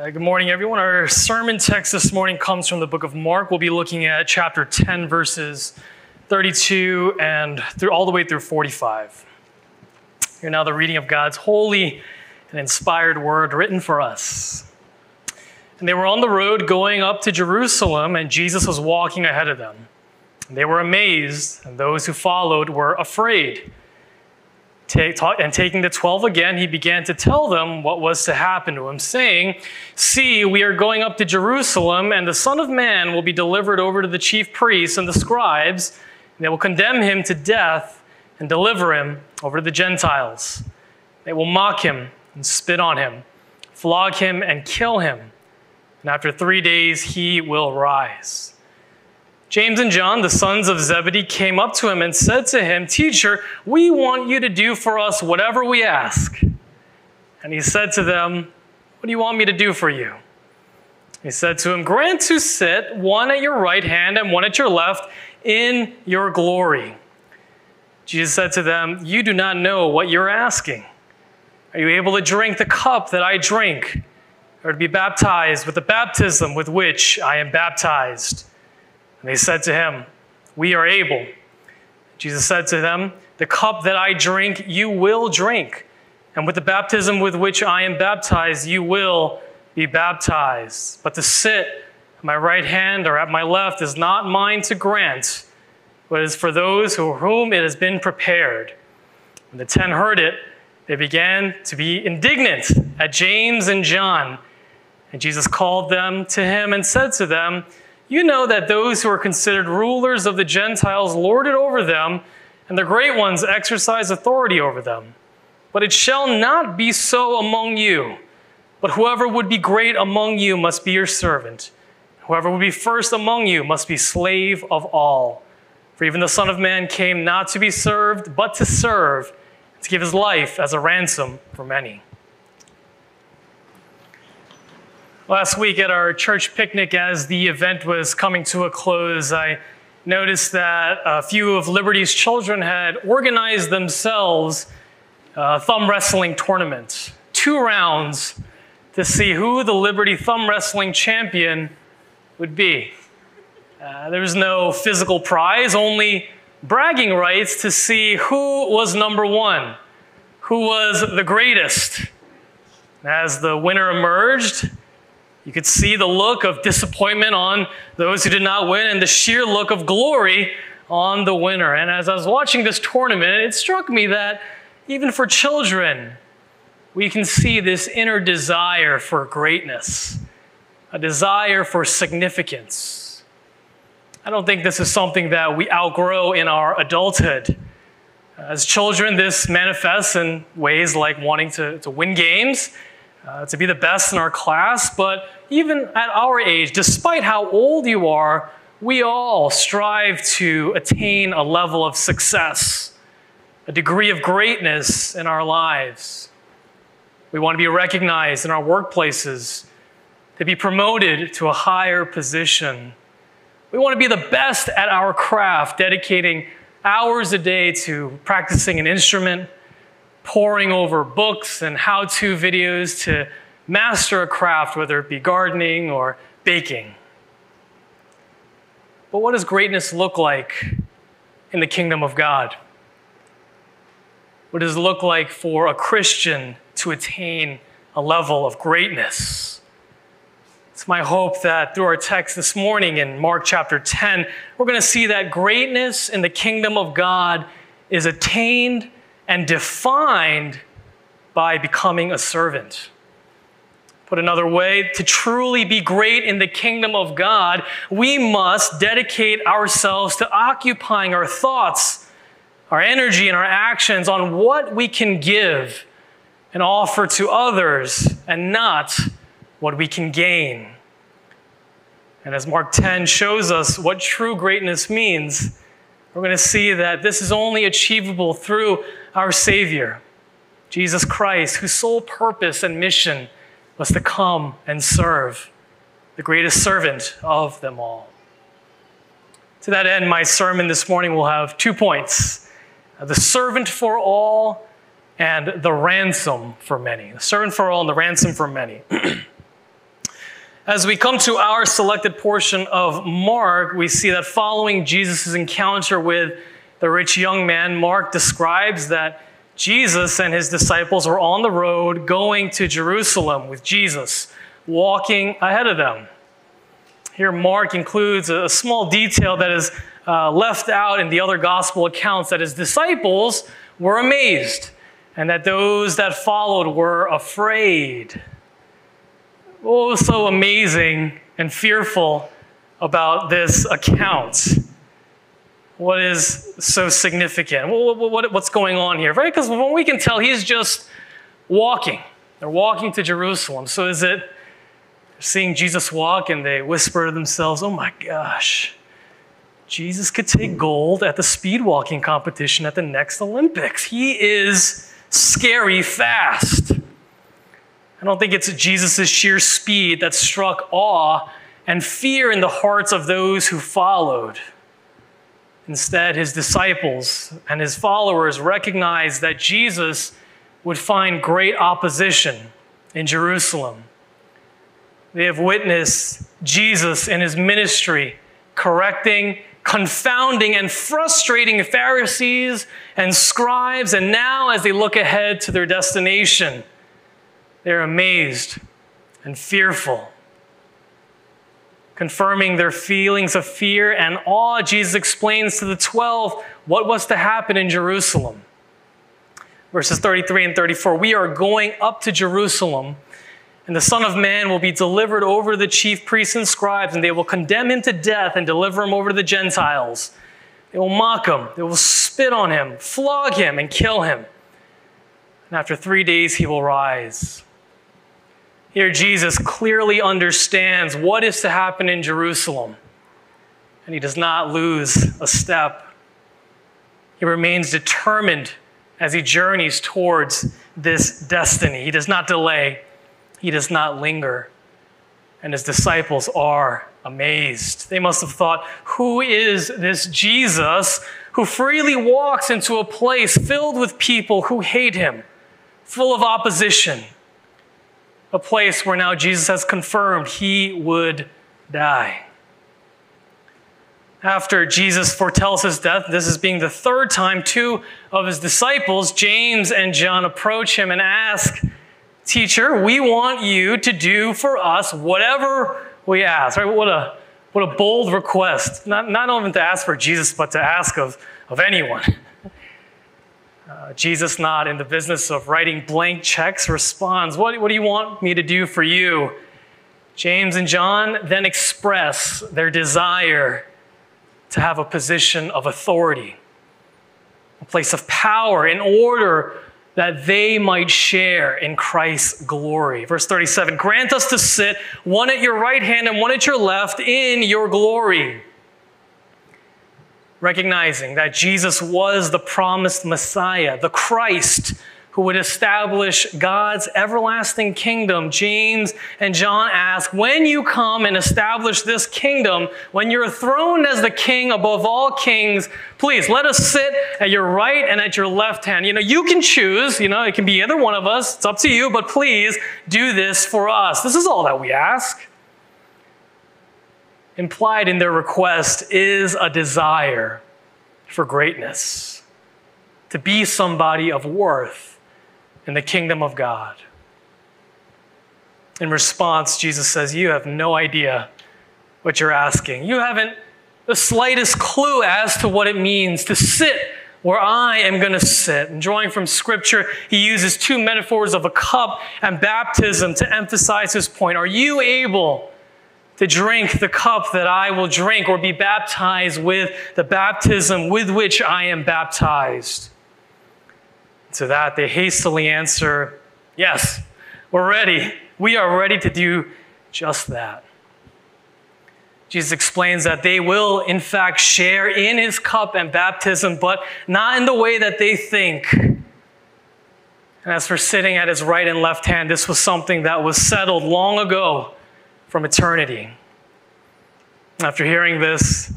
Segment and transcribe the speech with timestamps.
[0.00, 0.78] Uh, good morning, everyone.
[0.78, 3.50] Our sermon text this morning comes from the book of Mark.
[3.50, 5.74] We'll be looking at chapter 10, verses
[6.30, 9.26] 32 and through all the way through 45.
[10.40, 12.00] Here now the reading of God's holy
[12.50, 14.72] and inspired word written for us.
[15.80, 19.48] And they were on the road going up to Jerusalem, and Jesus was walking ahead
[19.48, 19.76] of them.
[20.48, 23.70] And they were amazed, and those who followed were afraid.
[24.96, 28.88] And taking the twelve again, he began to tell them what was to happen to
[28.88, 29.56] him, saying,
[29.94, 33.78] See, we are going up to Jerusalem, and the Son of Man will be delivered
[33.78, 35.98] over to the chief priests and the scribes,
[36.36, 38.02] and they will condemn him to death
[38.38, 40.64] and deliver him over to the Gentiles.
[41.24, 43.22] They will mock him and spit on him,
[43.72, 45.32] flog him and kill him,
[46.02, 48.54] and after three days he will rise.
[49.50, 52.86] James and John, the sons of Zebedee, came up to him and said to him,
[52.86, 56.40] Teacher, we want you to do for us whatever we ask.
[57.42, 58.52] And he said to them,
[59.00, 60.14] What do you want me to do for you?
[61.24, 64.56] He said to him, Grant to sit, one at your right hand and one at
[64.56, 65.10] your left,
[65.42, 66.96] in your glory.
[68.06, 70.86] Jesus said to them, You do not know what you're asking.
[71.74, 74.00] Are you able to drink the cup that I drink,
[74.62, 78.46] or to be baptized with the baptism with which I am baptized?
[79.20, 80.04] And they said to him,
[80.56, 81.26] We are able.
[82.18, 85.86] Jesus said to them, The cup that I drink, you will drink.
[86.36, 89.40] And with the baptism with which I am baptized, you will
[89.74, 91.02] be baptized.
[91.02, 91.66] But to sit
[92.18, 95.46] at my right hand or at my left is not mine to grant,
[96.08, 98.74] but is for those for whom it has been prepared.
[99.50, 100.34] When the ten heard it,
[100.86, 104.38] they began to be indignant at James and John.
[105.12, 107.64] And Jesus called them to him and said to them,
[108.10, 112.20] you know that those who are considered rulers of the Gentiles lord it over them,
[112.68, 115.14] and the great ones exercise authority over them.
[115.72, 118.16] But it shall not be so among you.
[118.80, 121.70] But whoever would be great among you must be your servant.
[122.26, 125.44] Whoever would be first among you must be slave of all.
[125.94, 129.32] For even the Son of Man came not to be served, but to serve,
[129.82, 132.02] to give his life as a ransom for many.
[135.30, 139.60] Last week at our church picnic, as the event was coming to a close, I
[140.04, 144.66] noticed that a few of Liberty's children had organized themselves
[145.36, 148.40] a thumb wrestling tournament, two rounds
[148.94, 151.70] to see who the Liberty thumb wrestling champion
[152.38, 152.90] would be.
[153.80, 156.28] Uh, there was no physical prize, only
[156.64, 159.76] bragging rights to see who was number one,
[160.40, 162.06] who was the greatest.
[163.04, 164.68] As the winner emerged,
[165.44, 169.06] you could see the look of disappointment on those who did not win and the
[169.06, 170.52] sheer look of glory
[170.90, 171.74] on the winner.
[171.74, 174.42] And as I was watching this tournament, it struck me that
[174.86, 176.14] even for children,
[176.94, 180.18] we can see this inner desire for greatness,
[180.92, 183.22] a desire for significance.
[184.24, 187.56] I don't think this is something that we outgrow in our adulthood.
[188.36, 192.70] As children, this manifests in ways like wanting to, to win games
[193.26, 197.50] uh, to be the best in our class, but even at our age, despite how
[197.50, 198.50] old you are,
[198.80, 202.94] we all strive to attain a level of success,
[203.66, 206.30] a degree of greatness in our lives.
[207.30, 209.66] We want to be recognized in our workplaces,
[210.38, 212.94] to be promoted to a higher position.
[213.70, 216.46] We want to be the best at our craft, dedicating
[216.82, 219.50] hours a day to practicing an instrument
[220.22, 223.28] poring over books and how to videos to
[223.66, 226.94] master a craft, whether it be gardening or baking.
[229.10, 230.76] But what does greatness look like
[231.52, 232.56] in the kingdom of God?
[234.50, 237.60] What does it look like for a Christian to attain
[237.94, 239.60] a level of greatness?
[240.72, 244.26] It's my hope that through our text this morning in Mark chapter 10,
[244.56, 247.46] we're going to see that greatness in the kingdom of God
[247.90, 248.90] is attained
[249.30, 250.58] and defined
[251.34, 252.90] by becoming a servant.
[254.06, 259.46] Put another way, to truly be great in the kingdom of God, we must dedicate
[259.46, 262.10] ourselves to occupying our thoughts,
[262.72, 265.86] our energy, and our actions on what we can give
[266.52, 268.98] and offer to others and not
[269.60, 270.72] what we can gain.
[272.24, 275.59] And as Mark 10 shows us what true greatness means,
[276.14, 278.84] we're going to see that this is only achievable through
[279.14, 280.00] our Savior,
[280.68, 283.28] Jesus Christ, whose sole purpose and mission
[283.78, 285.50] was to come and serve,
[286.16, 288.08] the greatest servant of them all.
[289.62, 292.50] To that end, my sermon this morning will have two points
[292.98, 294.66] uh, the servant for all
[295.18, 297.12] and the ransom for many.
[297.12, 298.82] The servant for all and the ransom for many.
[300.70, 305.98] As we come to our selected portion of Mark, we see that following Jesus' encounter
[305.98, 306.38] with
[306.78, 309.20] the rich young man, Mark describes that
[309.56, 314.32] Jesus and his disciples were on the road going to Jerusalem with Jesus,
[314.68, 316.06] walking ahead of them.
[317.14, 319.72] Here, Mark includes a small detail that is
[320.06, 323.42] uh, left out in the other gospel accounts that his disciples
[323.80, 324.70] were amazed
[325.16, 328.22] and that those that followed were afraid.
[329.62, 332.30] What was so amazing and fearful
[332.80, 334.58] about this account?
[335.76, 337.68] What is so significant?
[337.68, 339.12] what's going on here?
[339.12, 339.32] Right?
[339.32, 340.88] Because what we can tell, he's just
[341.48, 342.00] walking.
[342.38, 343.66] They're walking to Jerusalem.
[343.66, 344.22] So is it
[345.18, 348.74] seeing Jesus walk and they whisper to themselves, oh my gosh,
[349.66, 353.84] Jesus could take gold at the speed walking competition at the next Olympics.
[353.84, 356.79] He is scary fast.
[358.00, 361.28] I don't think it's Jesus' sheer speed that struck awe
[361.66, 364.40] and fear in the hearts of those who followed.
[365.68, 370.12] Instead, his disciples and his followers recognized that Jesus
[370.64, 372.48] would find great opposition
[372.94, 373.84] in Jerusalem.
[375.12, 378.16] They have witnessed Jesus in his ministry
[378.54, 385.66] correcting, confounding, and frustrating Pharisees and scribes, and now as they look ahead to their
[385.66, 386.62] destination,
[387.62, 388.58] they're amazed
[389.24, 390.08] and fearful.
[391.94, 397.16] Confirming their feelings of fear and awe, Jesus explains to the 12 what was to
[397.16, 398.42] happen in Jerusalem.
[399.72, 402.96] Verses 33 and 34 We are going up to Jerusalem,
[403.66, 406.94] and the Son of Man will be delivered over to the chief priests and scribes,
[406.94, 410.12] and they will condemn him to death and deliver him over to the Gentiles.
[410.72, 414.24] They will mock him, they will spit on him, flog him, and kill him.
[415.50, 417.42] And after three days, he will rise.
[418.72, 422.76] Here, Jesus clearly understands what is to happen in Jerusalem,
[423.84, 425.86] and he does not lose a step.
[427.18, 428.52] He remains determined
[429.00, 431.84] as he journeys towards this destiny.
[431.84, 432.82] He does not delay,
[433.40, 434.50] he does not linger.
[435.42, 437.88] And his disciples are amazed.
[437.88, 441.00] They must have thought, Who is this Jesus
[441.32, 445.24] who freely walks into a place filled with people who hate him,
[445.82, 447.04] full of opposition?
[448.32, 451.28] A place where now Jesus has confirmed he would
[451.70, 452.26] die.
[454.22, 457.82] After Jesus foretells his death, this is being the third time two
[458.12, 461.64] of his disciples, James and John, approach him and ask,
[462.26, 466.58] Teacher, we want you to do for us whatever we ask.
[466.58, 466.66] Right?
[466.66, 467.16] What a
[467.52, 468.86] what a bold request.
[468.86, 471.18] Not, not even to ask for Jesus, but to ask of,
[471.48, 472.02] of anyone.
[473.70, 477.82] Uh, Jesus, not in the business of writing blank checks, responds, what, what do you
[477.82, 479.30] want me to do for you?
[480.16, 483.64] James and John then express their desire
[484.50, 486.34] to have a position of authority,
[487.60, 489.56] a place of power, in order
[489.94, 493.04] that they might share in Christ's glory.
[493.04, 496.58] Verse 37 Grant us to sit one at your right hand and one at your
[496.58, 498.42] left in your glory
[500.40, 504.74] recognizing that Jesus was the promised Messiah, the Christ
[505.12, 511.82] who would establish God's everlasting kingdom, James and John ask, when you come and establish
[511.82, 516.94] this kingdom, when you're throned as the king above all kings, please let us sit
[517.18, 518.86] at your right and at your left hand.
[518.86, 521.44] You know, you can choose, you know, it can be either one of us, it's
[521.44, 522.56] up to you, but please
[522.88, 524.02] do this for us.
[524.02, 525.20] This is all that we ask
[527.36, 530.40] implied in their request is a desire
[531.06, 532.22] for greatness,
[533.08, 534.98] to be somebody of worth
[535.66, 536.76] in the kingdom of God.
[538.80, 541.28] In response, Jesus says, You have no idea
[542.02, 542.84] what you're asking.
[542.84, 543.36] You haven't
[543.86, 546.80] the slightest clue as to what it means to sit
[547.22, 548.70] where I am going to sit.
[548.70, 553.92] And drawing from scripture, he uses two metaphors of a cup and baptism to emphasize
[553.92, 554.38] his point.
[554.38, 555.49] Are you able
[556.20, 561.08] to drink the cup that I will drink or be baptized with the baptism with
[561.08, 562.90] which I am baptized?
[564.32, 566.20] To that, they hastily answer,
[566.58, 567.00] Yes,
[567.50, 568.12] we're ready.
[568.38, 569.46] We are ready to do
[569.92, 570.62] just that.
[572.28, 577.38] Jesus explains that they will, in fact, share in his cup and baptism, but not
[577.38, 578.70] in the way that they think.
[578.74, 579.02] And
[580.44, 583.84] as for sitting at his right and left hand, this was something that was settled
[583.84, 584.74] long ago
[585.30, 586.10] from eternity.
[587.60, 588.72] After hearing this,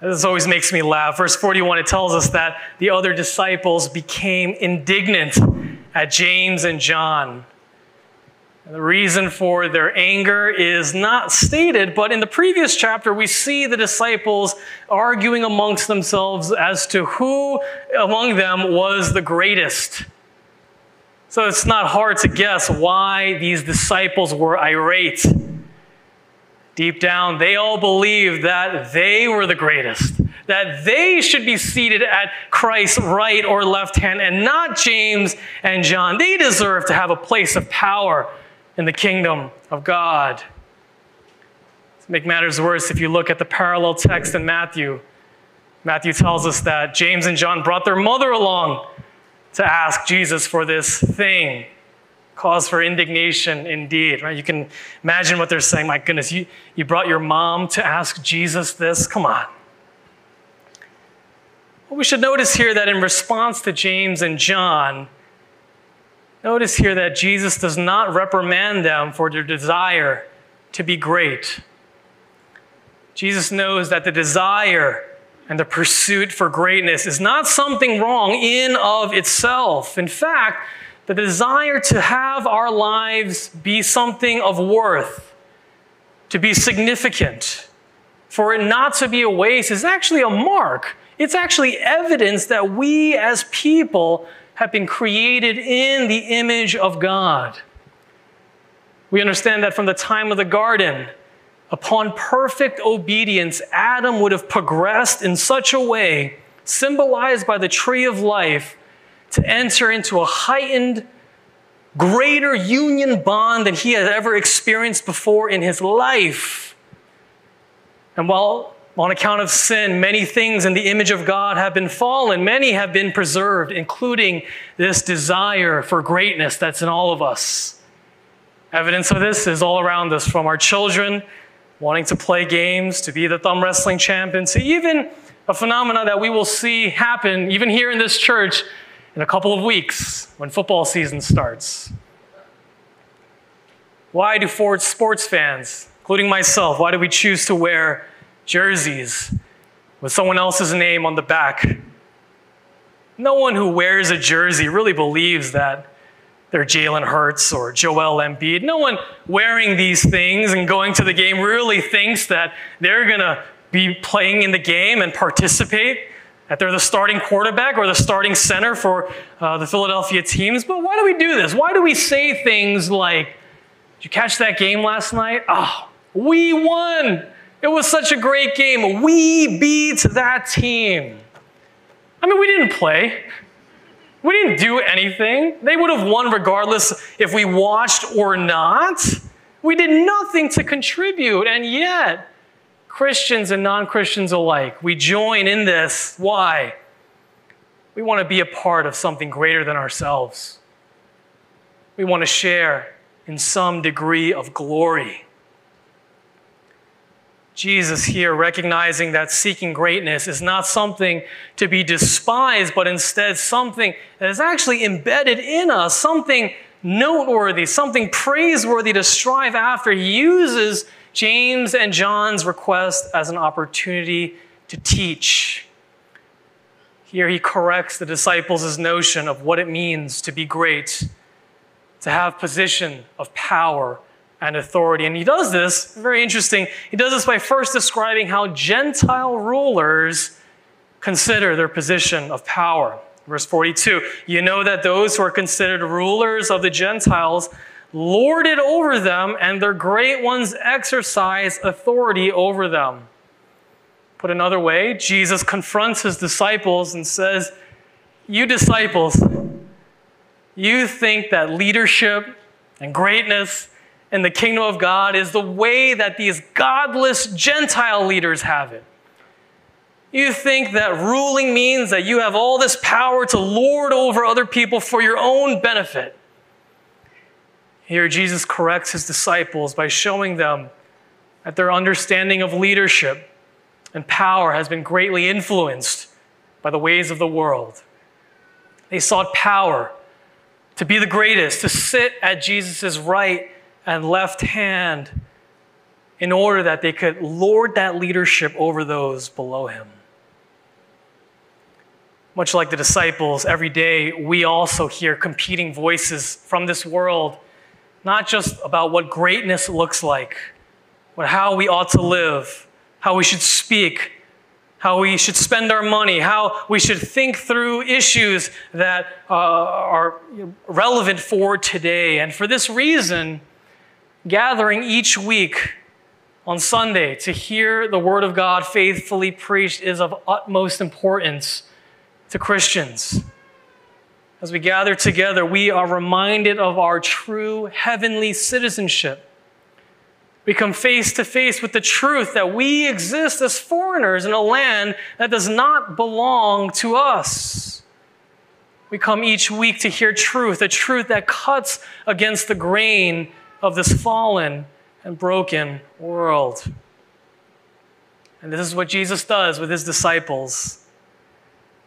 [0.00, 1.18] this always makes me laugh.
[1.18, 5.38] Verse 41, it tells us that the other disciples became indignant
[5.94, 7.44] at James and John.
[8.70, 13.66] The reason for their anger is not stated, but in the previous chapter, we see
[13.66, 14.54] the disciples
[14.88, 17.60] arguing amongst themselves as to who
[17.98, 20.04] among them was the greatest.
[21.28, 25.26] So it's not hard to guess why these disciples were irate.
[26.80, 30.14] Deep down, they all believed that they were the greatest,
[30.46, 35.84] that they should be seated at Christ's right or left hand, and not James and
[35.84, 36.16] John.
[36.16, 38.32] They deserve to have a place of power
[38.78, 40.38] in the kingdom of God.
[40.38, 45.00] To make matters worse, if you look at the parallel text in Matthew,
[45.84, 48.86] Matthew tells us that James and John brought their mother along
[49.52, 51.66] to ask Jesus for this thing.
[52.40, 54.34] Cause for indignation indeed, right?
[54.34, 54.70] You can
[55.04, 55.86] imagine what they're saying.
[55.86, 59.06] My goodness, you, you brought your mom to ask Jesus this?
[59.06, 59.44] Come on.
[61.90, 65.08] Well, we should notice here that in response to James and John,
[66.42, 70.26] Notice here that Jesus does not reprimand them for their desire
[70.72, 71.60] to be great.
[73.14, 75.04] Jesus knows that the desire
[75.48, 79.98] and the pursuit for greatness is not something wrong in of itself.
[79.98, 80.66] In fact,
[81.10, 85.34] the desire to have our lives be something of worth,
[86.28, 87.68] to be significant,
[88.28, 90.96] for it not to be a waste is actually a mark.
[91.18, 97.58] It's actually evidence that we as people have been created in the image of God.
[99.10, 101.08] We understand that from the time of the garden,
[101.72, 108.04] upon perfect obedience, Adam would have progressed in such a way, symbolized by the tree
[108.04, 108.76] of life,
[109.30, 111.06] to enter into a heightened,
[111.96, 116.76] greater union bond than he had ever experienced before in his life.
[118.16, 121.88] And while on account of sin, many things in the image of God have been
[121.88, 122.44] fallen.
[122.44, 124.42] Many have been preserved, including
[124.76, 127.80] this desire for greatness that's in all of us.
[128.72, 131.22] Evidence of this is all around us from our children
[131.80, 135.10] wanting to play games, to be the thumb wrestling champion, to even
[135.48, 138.64] a phenomena that we will see happen even here in this church
[139.16, 141.92] in a couple of weeks when football season starts.
[144.12, 148.06] Why do Ford sports fans, including myself, why do we choose to wear
[148.50, 149.32] jerseys
[150.00, 151.78] with someone else's name on the back.
[153.18, 155.86] No one who wears a jersey really believes that
[156.50, 158.62] they're Jalen Hurts or Joel Embiid.
[158.62, 158.98] No one
[159.28, 163.94] wearing these things and going to the game really thinks that they're going to be
[163.94, 165.98] playing in the game and participate,
[166.50, 170.64] that they're the starting quarterback or the starting center for uh, the Philadelphia teams.
[170.64, 171.54] But why do we do this?
[171.54, 173.26] Why do we say things like,
[173.98, 175.44] Did you catch that game last night?
[175.48, 177.24] Oh, we won.
[177.62, 179.00] It was such a great game.
[179.00, 181.20] We beat that team.
[182.20, 183.22] I mean, we didn't play.
[184.24, 185.54] We didn't do anything.
[185.62, 189.00] They would have won regardless if we watched or not.
[189.62, 191.46] We did nothing to contribute.
[191.46, 192.26] And yet,
[192.90, 196.16] Christians and non Christians alike, we join in this.
[196.18, 196.74] Why?
[197.94, 200.58] We want to be a part of something greater than ourselves.
[201.96, 205.24] We want to share in some degree of glory.
[207.54, 211.22] Jesus here recognizing that seeking greatness is not something
[211.56, 218.10] to be despised, but instead something that is actually embedded in us, something noteworthy, something
[218.10, 219.92] praiseworthy to strive after.
[219.92, 224.36] He uses James and John's request as an opportunity
[224.68, 225.66] to teach.
[227.04, 231.08] Here he corrects the disciples' notion of what it means to be great,
[232.02, 233.98] to have position of power
[234.40, 235.04] and authority.
[235.06, 240.38] And he does this, very interesting, he does this by first describing how Gentile rulers
[241.00, 242.98] consider their position of power.
[243.26, 247.48] Verse 42 You know that those who are considered rulers of the Gentiles
[247.92, 253.08] lord it over them, and their great ones exercise authority over them.
[254.18, 257.52] Put another way, Jesus confronts his disciples and says,
[258.28, 259.22] You disciples,
[260.54, 262.36] you think that leadership
[262.80, 263.68] and greatness
[264.12, 268.84] in the kingdom of God is the way that these godless Gentile leaders have it.
[270.12, 274.44] You think that ruling means that you have all this power to lord over other
[274.44, 276.16] people for your own benefit.
[277.90, 280.70] Here, Jesus corrects his disciples by showing them
[281.42, 283.28] that their understanding of leadership
[283.92, 286.06] and power has been greatly influenced
[286.62, 287.82] by the ways of the world.
[288.90, 289.90] They sought power
[290.76, 293.50] to be the greatest, to sit at Jesus' right
[293.84, 295.22] and left hand
[296.20, 299.88] in order that they could lord that leadership over those below him.
[302.36, 307.36] Much like the disciples, every day we also hear competing voices from this world
[308.04, 310.36] not just about what greatness looks like,
[311.16, 312.66] but how we ought to live,
[313.00, 314.12] how we should speak,
[314.78, 320.20] how we should spend our money, how we should think through issues that uh, are
[320.66, 322.18] relevant for today.
[322.18, 323.42] And for this reason,
[324.26, 325.74] gathering each week
[326.46, 331.64] on Sunday to hear the Word of God faithfully preached is of utmost importance
[332.30, 333.22] to Christians.
[334.42, 339.26] As we gather together, we are reminded of our true heavenly citizenship.
[340.46, 344.40] We come face to face with the truth that we exist as foreigners in a
[344.40, 347.82] land that does not belong to us.
[348.88, 353.30] We come each week to hear truth, a truth that cuts against the grain
[353.62, 354.64] of this fallen
[355.04, 356.64] and broken world.
[358.40, 360.79] And this is what Jesus does with his disciples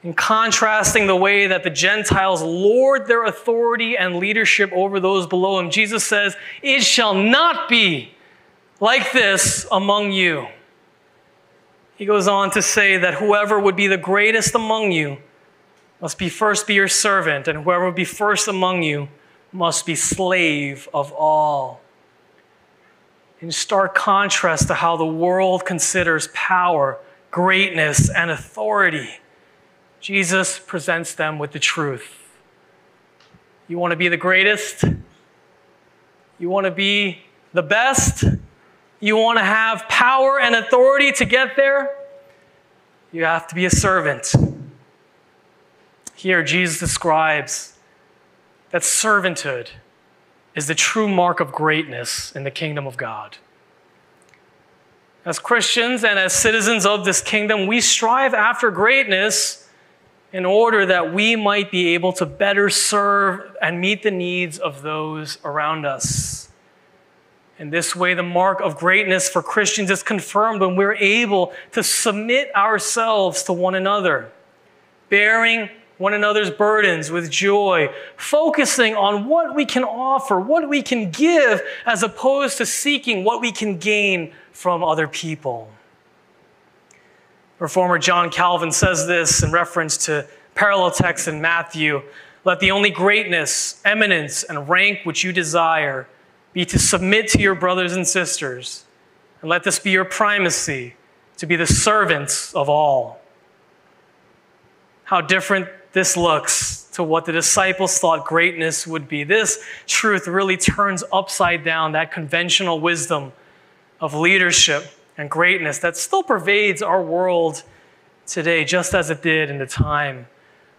[0.03, 5.59] in contrasting the way that the Gentiles lord their authority and leadership over those below
[5.59, 8.13] him, Jesus says, It shall not be
[8.81, 10.47] like this among you.
[11.95, 15.19] He goes on to say that whoever would be the greatest among you
[16.01, 19.07] must be first be your servant, and whoever would be first among you
[19.53, 21.79] must be slave of all.
[23.39, 26.97] In stark contrast to how the world considers power,
[27.31, 29.09] greatness, and authority.
[30.03, 32.29] Jesus presents them with the truth.
[33.69, 34.83] You want to be the greatest?
[36.37, 37.19] You want to be
[37.53, 38.25] the best?
[38.99, 41.95] You want to have power and authority to get there?
[43.13, 44.33] You have to be a servant.
[46.15, 47.77] Here, Jesus describes
[48.71, 49.69] that servanthood
[50.53, 53.37] is the true mark of greatness in the kingdom of God.
[55.23, 59.62] As Christians and as citizens of this kingdom, we strive after greatness
[60.33, 64.81] in order that we might be able to better serve and meet the needs of
[64.81, 66.49] those around us.
[67.59, 71.83] In this way, the mark of greatness for Christians is confirmed when we're able to
[71.83, 74.31] submit ourselves to one another,
[75.07, 75.69] bearing
[75.99, 81.61] one another's burdens with joy, focusing on what we can offer, what we can give,
[81.85, 85.69] as opposed to seeking what we can gain from other people.
[87.59, 92.01] Reformer John Calvin says this in reference to parallel texts in Matthew
[92.45, 96.07] Let the only greatness, eminence, and rank which you desire
[96.51, 98.85] be to submit to your brothers and sisters,
[99.41, 100.95] and let this be your primacy
[101.37, 103.21] to be the servants of all.
[105.05, 109.23] How different this looks to what the disciples thought greatness would be.
[109.23, 113.31] This truth really turns upside down that conventional wisdom
[113.99, 114.85] of leadership
[115.17, 117.63] and greatness that still pervades our world
[118.25, 120.27] today, just as it did in the time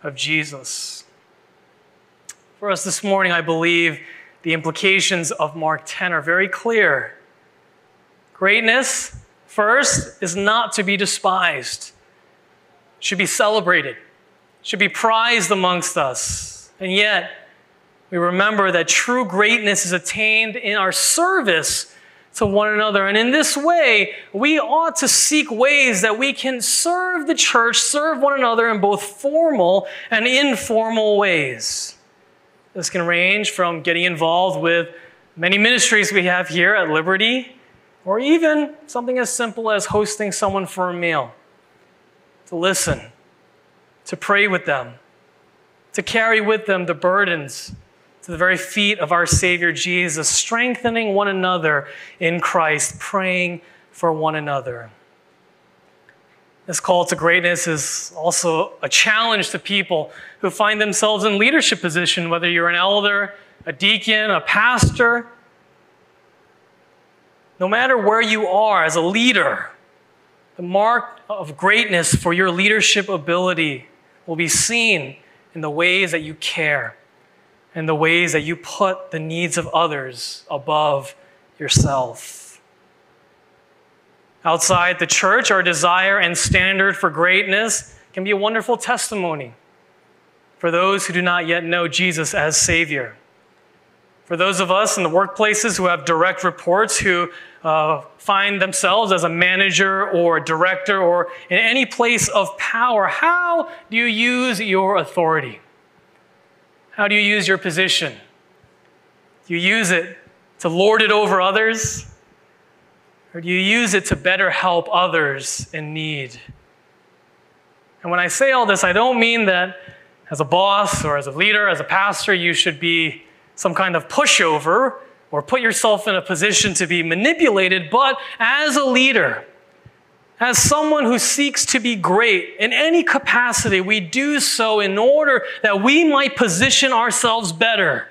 [0.03, 1.05] of Jesus.
[2.59, 4.01] For us this morning, I believe
[4.43, 7.15] the implications of Mark 10 are very clear.
[8.33, 9.17] Greatness,
[9.47, 11.93] first, is not to be despised,
[12.99, 13.97] should be celebrated,
[14.63, 16.71] should be prized amongst us.
[16.81, 17.31] And yet,
[18.11, 21.95] we remember that true greatness is attained in our service
[22.35, 23.07] to one another.
[23.07, 27.79] And in this way, we ought to seek ways that we can serve the church,
[27.79, 31.97] serve one another in both formal and informal ways.
[32.75, 34.89] This can range from getting involved with
[35.37, 37.57] many ministries we have here at Liberty,
[38.05, 41.33] or even something as simple as hosting someone for a meal,
[42.47, 43.01] to listen,
[44.05, 44.95] to pray with them,
[45.93, 47.73] to carry with them the burdens
[48.25, 51.87] to the very feet of our Savior Jesus, strengthening one another
[52.19, 53.61] in Christ, praying
[53.91, 54.91] for one another.
[56.65, 60.11] This call to greatness is also a challenge to people
[60.41, 63.35] who find themselves in leadership position, whether you're an elder,
[63.67, 65.27] a deacon, a pastor.
[67.61, 69.71] No matter where you are as a leader,
[70.57, 73.87] the mark of greatness for your leadership ability
[74.25, 75.17] will be seen
[75.55, 76.97] in the ways that you care
[77.75, 81.15] and the ways that you put the needs of others above
[81.59, 82.61] yourself.
[84.45, 89.55] Outside the church, our desire and standard for greatness can be a wonderful testimony
[90.59, 93.17] for those who do not yet know Jesus as Savior.
[94.25, 97.31] For those of us in the workplaces who have direct reports, who
[97.63, 103.07] uh, find themselves as a manager or a director or in any place of power,
[103.07, 105.61] how do you use your authority?
[106.97, 108.13] How do you use your position?
[109.47, 110.17] Do you use it
[110.61, 112.07] to lord it over others?
[113.35, 116.41] Or do you use it to better help others in need?
[118.03, 119.77] And when I say all this, I don't mean that
[120.31, 123.25] as a boss or as a leader, as a pastor, you should be
[123.57, 124.95] some kind of pushover
[125.33, 129.45] or put yourself in a position to be manipulated, but as a leader,
[130.45, 135.43] as someone who seeks to be great in any capacity, we do so in order
[135.63, 138.09] that we might position ourselves better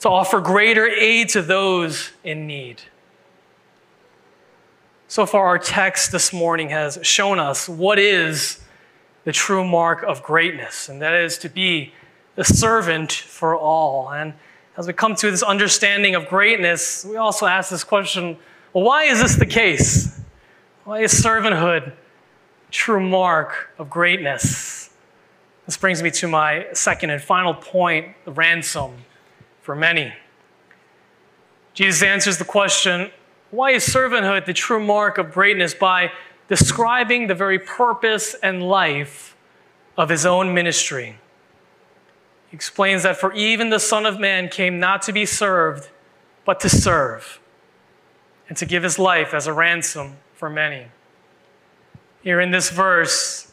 [0.00, 2.82] to offer greater aid to those in need.
[5.06, 8.60] So far, our text this morning has shown us what is
[9.22, 11.92] the true mark of greatness, and that is to be
[12.34, 14.10] the servant for all.
[14.10, 14.34] And
[14.76, 18.38] as we come to this understanding of greatness, we also ask this question
[18.72, 20.21] well, why is this the case?
[20.84, 21.92] Why is servanthood
[22.72, 24.90] true mark of greatness?
[25.64, 29.04] This brings me to my second and final point the ransom
[29.60, 30.12] for many.
[31.72, 33.12] Jesus answers the question
[33.52, 35.72] why is servanthood the true mark of greatness?
[35.72, 36.10] By
[36.48, 39.36] describing the very purpose and life
[39.96, 41.18] of his own ministry.
[42.48, 45.90] He explains that for even the Son of Man came not to be served,
[46.44, 47.40] but to serve,
[48.48, 50.86] and to give his life as a ransom for many.
[52.24, 53.52] Here in this verse,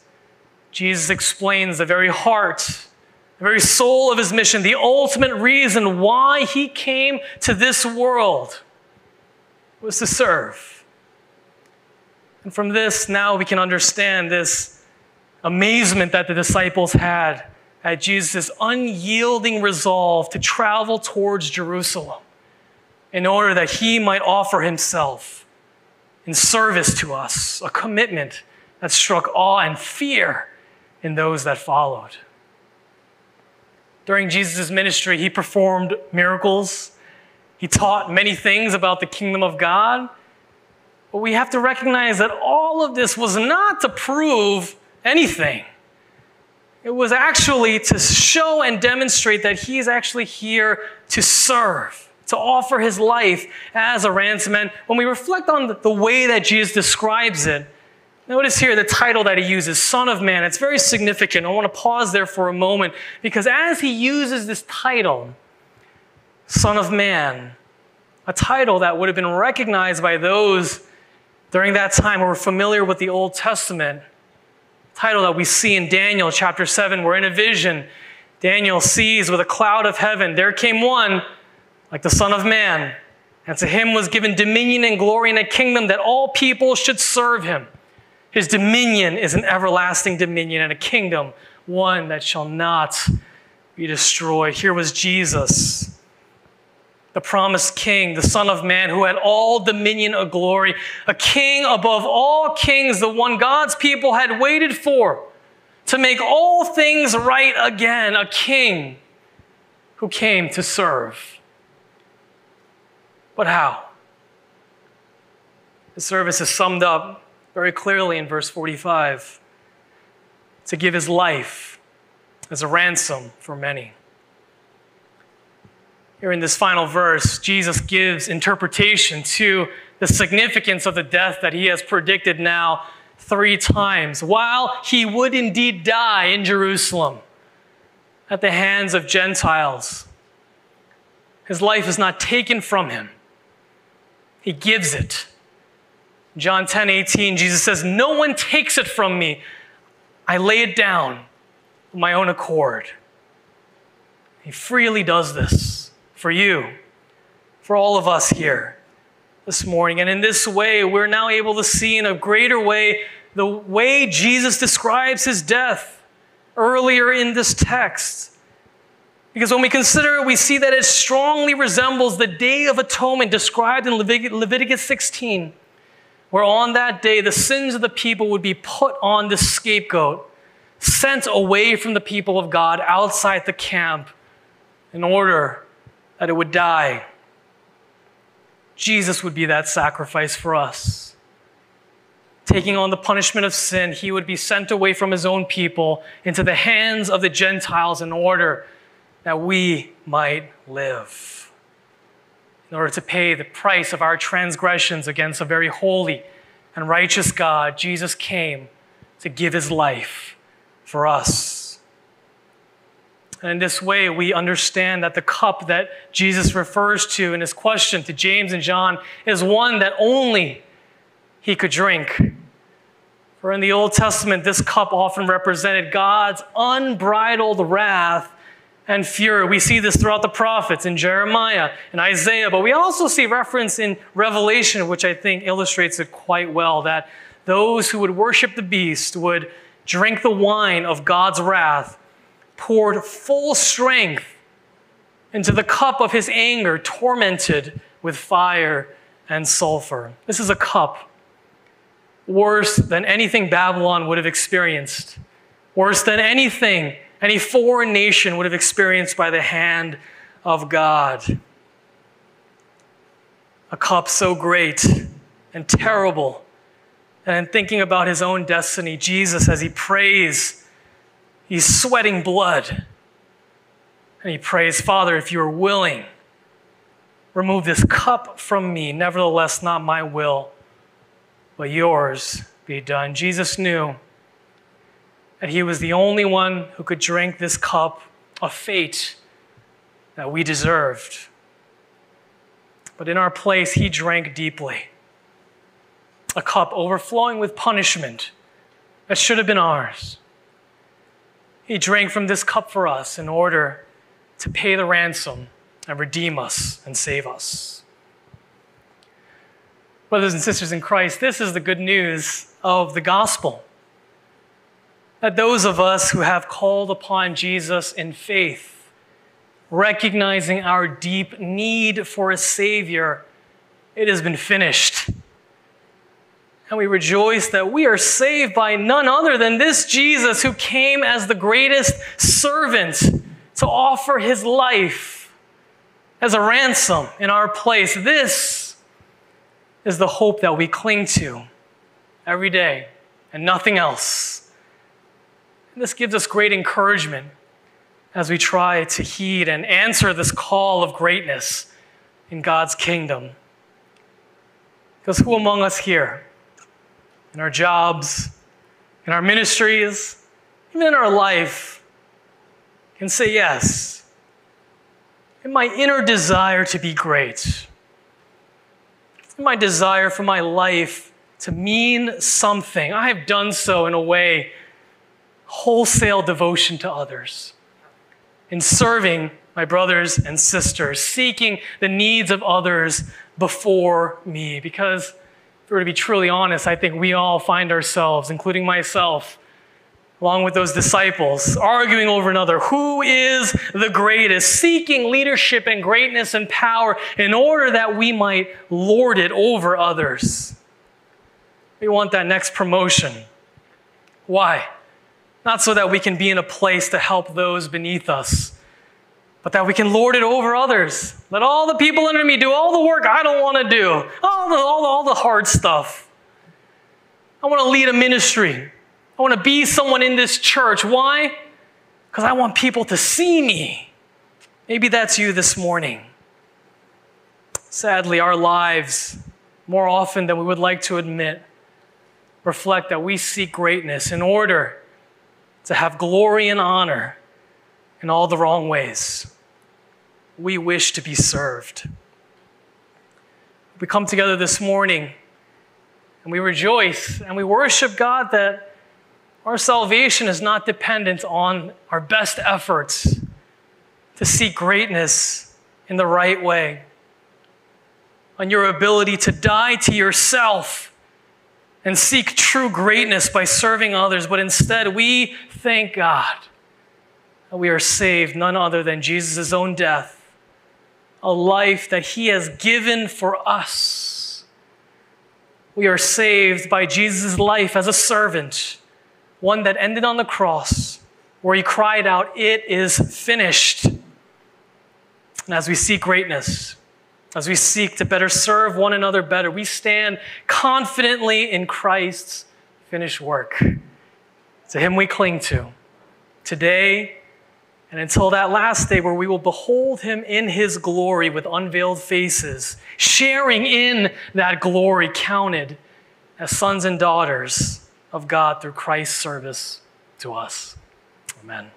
[0.72, 2.66] Jesus explains the very heart,
[3.38, 8.62] the very soul of his mission, the ultimate reason why he came to this world
[9.80, 10.84] was to serve.
[12.42, 14.84] And from this, now we can understand this
[15.44, 17.44] amazement that the disciples had
[17.84, 22.20] at Jesus' unyielding resolve to travel towards Jerusalem
[23.12, 25.46] in order that he might offer himself
[26.26, 28.42] in service to us, a commitment
[28.80, 30.48] that struck awe and fear
[31.02, 32.16] in those that followed.
[34.06, 36.92] During Jesus' ministry, he performed miracles.
[37.58, 40.08] He taught many things about the kingdom of God.
[41.12, 45.64] But we have to recognize that all of this was not to prove anything.
[46.82, 50.80] It was actually to show and demonstrate that he is actually here
[51.10, 54.54] to serve to offer his life as a ransom.
[54.54, 57.66] And when we reflect on the way that Jesus describes it,
[58.28, 60.44] notice here the title that he uses, Son of Man.
[60.44, 61.44] It's very significant.
[61.44, 65.34] I want to pause there for a moment because as he uses this title,
[66.46, 67.52] Son of Man,
[68.28, 70.86] a title that would have been recognized by those
[71.50, 74.02] during that time who were familiar with the Old Testament,
[74.94, 77.86] title that we see in Daniel chapter 7, where in a vision,
[78.38, 81.22] Daniel sees with a cloud of heaven, there came one
[81.90, 82.94] like the Son of Man.
[83.46, 87.00] And to him was given dominion and glory and a kingdom that all people should
[87.00, 87.66] serve him.
[88.30, 91.32] His dominion is an everlasting dominion and a kingdom,
[91.66, 92.96] one that shall not
[93.74, 94.54] be destroyed.
[94.54, 95.98] Here was Jesus,
[97.12, 100.74] the promised king, the Son of Man, who had all dominion of glory,
[101.08, 105.24] a king above all kings, the one God's people had waited for
[105.86, 108.98] to make all things right again, a king
[109.96, 111.39] who came to serve.
[113.40, 113.84] But how?
[115.94, 117.22] The service is summed up
[117.54, 119.40] very clearly in verse 45
[120.66, 121.80] to give his life
[122.50, 123.94] as a ransom for many.
[126.20, 129.68] Here in this final verse, Jesus gives interpretation to
[130.00, 132.84] the significance of the death that he has predicted now
[133.16, 134.22] three times.
[134.22, 137.20] While he would indeed die in Jerusalem
[138.28, 140.06] at the hands of Gentiles,
[141.46, 143.08] his life is not taken from him.
[144.40, 145.26] He gives it.
[146.36, 149.42] John 10 18, Jesus says, No one takes it from me.
[150.26, 151.24] I lay it down
[151.92, 152.90] of my own accord.
[154.42, 156.74] He freely does this for you,
[157.60, 158.78] for all of us here
[159.44, 160.00] this morning.
[160.00, 163.02] And in this way, we're now able to see in a greater way
[163.34, 166.02] the way Jesus describes his death
[166.56, 168.29] earlier in this text.
[169.32, 173.30] Because when we consider it, we see that it strongly resembles the Day of Atonement
[173.30, 175.52] described in Leviticus 16,
[176.30, 180.28] where on that day the sins of the people would be put on the scapegoat,
[180.80, 184.08] sent away from the people of God outside the camp
[184.92, 185.64] in order
[186.18, 187.04] that it would die.
[188.74, 191.14] Jesus would be that sacrifice for us.
[192.46, 196.02] Taking on the punishment of sin, he would be sent away from his own people
[196.24, 198.66] into the hands of the Gentiles in order
[199.22, 201.52] that we might live.
[202.70, 206.22] In order to pay the price of our transgressions against a very holy
[206.76, 208.68] and righteous God, Jesus came
[209.20, 210.36] to give his life
[210.84, 211.80] for us.
[213.42, 217.52] And in this way, we understand that the cup that Jesus refers to in his
[217.52, 220.62] question to James and John is one that only
[221.40, 222.20] he could drink.
[223.40, 228.30] For in the Old Testament, this cup often represented God's unbridled wrath
[228.90, 229.46] and fury.
[229.46, 233.78] We see this throughout the prophets in Jeremiah and Isaiah, but we also see reference
[233.78, 237.08] in Revelation, which I think illustrates it quite well that
[237.44, 239.48] those who would worship the beast would
[239.86, 242.00] drink the wine of God's wrath,
[242.56, 244.24] poured full strength
[245.32, 248.88] into the cup of his anger, tormented with fire
[249.28, 250.14] and sulfur.
[250.26, 251.08] This is a cup
[252.26, 255.16] worse than anything Babylon would have experienced,
[255.76, 259.98] worse than anything any foreign nation would have experienced by the hand
[260.44, 261.40] of God.
[263.70, 264.84] A cup so great
[265.52, 266.44] and terrible.
[267.26, 270.66] And thinking about his own destiny, Jesus, as he prays,
[271.48, 272.84] he's sweating blood.
[274.22, 276.04] And he prays, Father, if you are willing,
[277.34, 278.92] remove this cup from me.
[278.92, 280.50] Nevertheless, not my will,
[281.56, 283.14] but yours be done.
[283.14, 283.94] Jesus knew
[285.40, 288.02] that he was the only one who could drink this cup
[288.40, 289.16] of fate
[290.14, 291.28] that we deserved.
[292.96, 294.88] But in our place, he drank deeply.
[296.36, 298.30] A cup overflowing with punishment
[299.08, 300.18] that should have been ours.
[301.64, 303.84] He drank from this cup for us in order
[304.38, 305.48] to pay the ransom
[305.88, 307.82] and redeem us and save us.
[310.08, 313.64] Brothers and sisters in Christ, this is the good news of the gospel
[315.20, 318.90] that those of us who have called upon Jesus in faith,
[319.70, 323.24] recognizing our deep need for a Savior,
[323.94, 325.10] it has been finished.
[326.70, 331.02] And we rejoice that we are saved by none other than this Jesus who came
[331.02, 333.02] as the greatest servant
[333.56, 335.32] to offer his life
[336.20, 337.94] as a ransom in our place.
[337.94, 338.76] This
[339.84, 341.42] is the hope that we cling to
[342.26, 342.88] every day
[343.32, 344.49] and nothing else.
[345.80, 347.28] This gives us great encouragement
[348.14, 351.72] as we try to heed and answer this call of greatness
[352.30, 353.30] in God's kingdom.
[355.00, 356.26] Because who among us here,
[357.32, 358.28] in our jobs,
[359.06, 360.22] in our ministries,
[360.74, 361.82] even in our life,
[362.98, 364.04] can say yes?
[365.44, 367.66] In my inner desire to be great,
[369.38, 374.00] in my desire for my life to mean something, I have done so in a
[374.00, 374.52] way
[375.50, 377.54] wholesale devotion to others,
[378.50, 383.02] in serving my brothers and sisters, seeking the needs of others
[383.36, 384.60] before me.
[384.60, 385.08] Because
[385.64, 389.38] if we were to be truly honest, I think we all find ourselves, including myself,
[390.20, 396.32] along with those disciples, arguing over another who is the greatest, seeking leadership and greatness
[396.32, 400.54] and power in order that we might lord it over others.
[401.80, 403.24] We want that next promotion.
[404.26, 404.68] Why?
[405.44, 408.52] Not so that we can be in a place to help those beneath us,
[409.42, 411.14] but that we can lord it over others.
[411.30, 413.90] Let all the people under me do all the work I don't want to do,
[414.22, 416.10] all the, all the, all the hard stuff.
[417.42, 418.70] I want to lead a ministry.
[419.18, 420.84] I want to be someone in this church.
[420.84, 421.38] Why?
[422.10, 423.92] Because I want people to see me.
[424.68, 426.02] Maybe that's you this morning.
[427.70, 429.18] Sadly, our lives,
[429.66, 431.42] more often than we would like to admit,
[432.44, 434.79] reflect that we seek greatness in order
[435.64, 437.16] to have glory and honor
[438.02, 439.32] in all the wrong ways.
[440.38, 441.88] We wish to be served.
[443.78, 445.12] We come together this morning
[446.24, 448.74] and we rejoice and we worship God that
[449.46, 453.20] our salvation is not dependent on our best efforts
[454.16, 455.56] to seek greatness
[455.88, 456.82] in the right way,
[458.38, 460.89] on your ability to die to yourself
[461.84, 466.36] and seek true greatness by serving others, but instead we thank God
[467.50, 470.30] that we are saved none other than Jesus' own death,
[471.22, 474.44] a life that He has given for us.
[475.74, 478.78] We are saved by Jesus' life as a servant,
[479.40, 481.00] one that ended on the cross,
[481.42, 483.86] where He cried out, It is finished.
[483.86, 486.76] And as we seek greatness,
[487.34, 492.44] as we seek to better serve one another better, we stand confidently in Christ's
[492.90, 493.62] finished work.
[494.70, 495.68] To Him we cling to
[496.44, 497.16] today
[497.92, 502.00] and until that last day where we will behold Him in His glory with unveiled
[502.00, 505.76] faces, sharing in that glory, counted
[506.38, 509.80] as sons and daughters of God through Christ's service
[510.18, 510.76] to us.
[511.42, 511.70] Amen.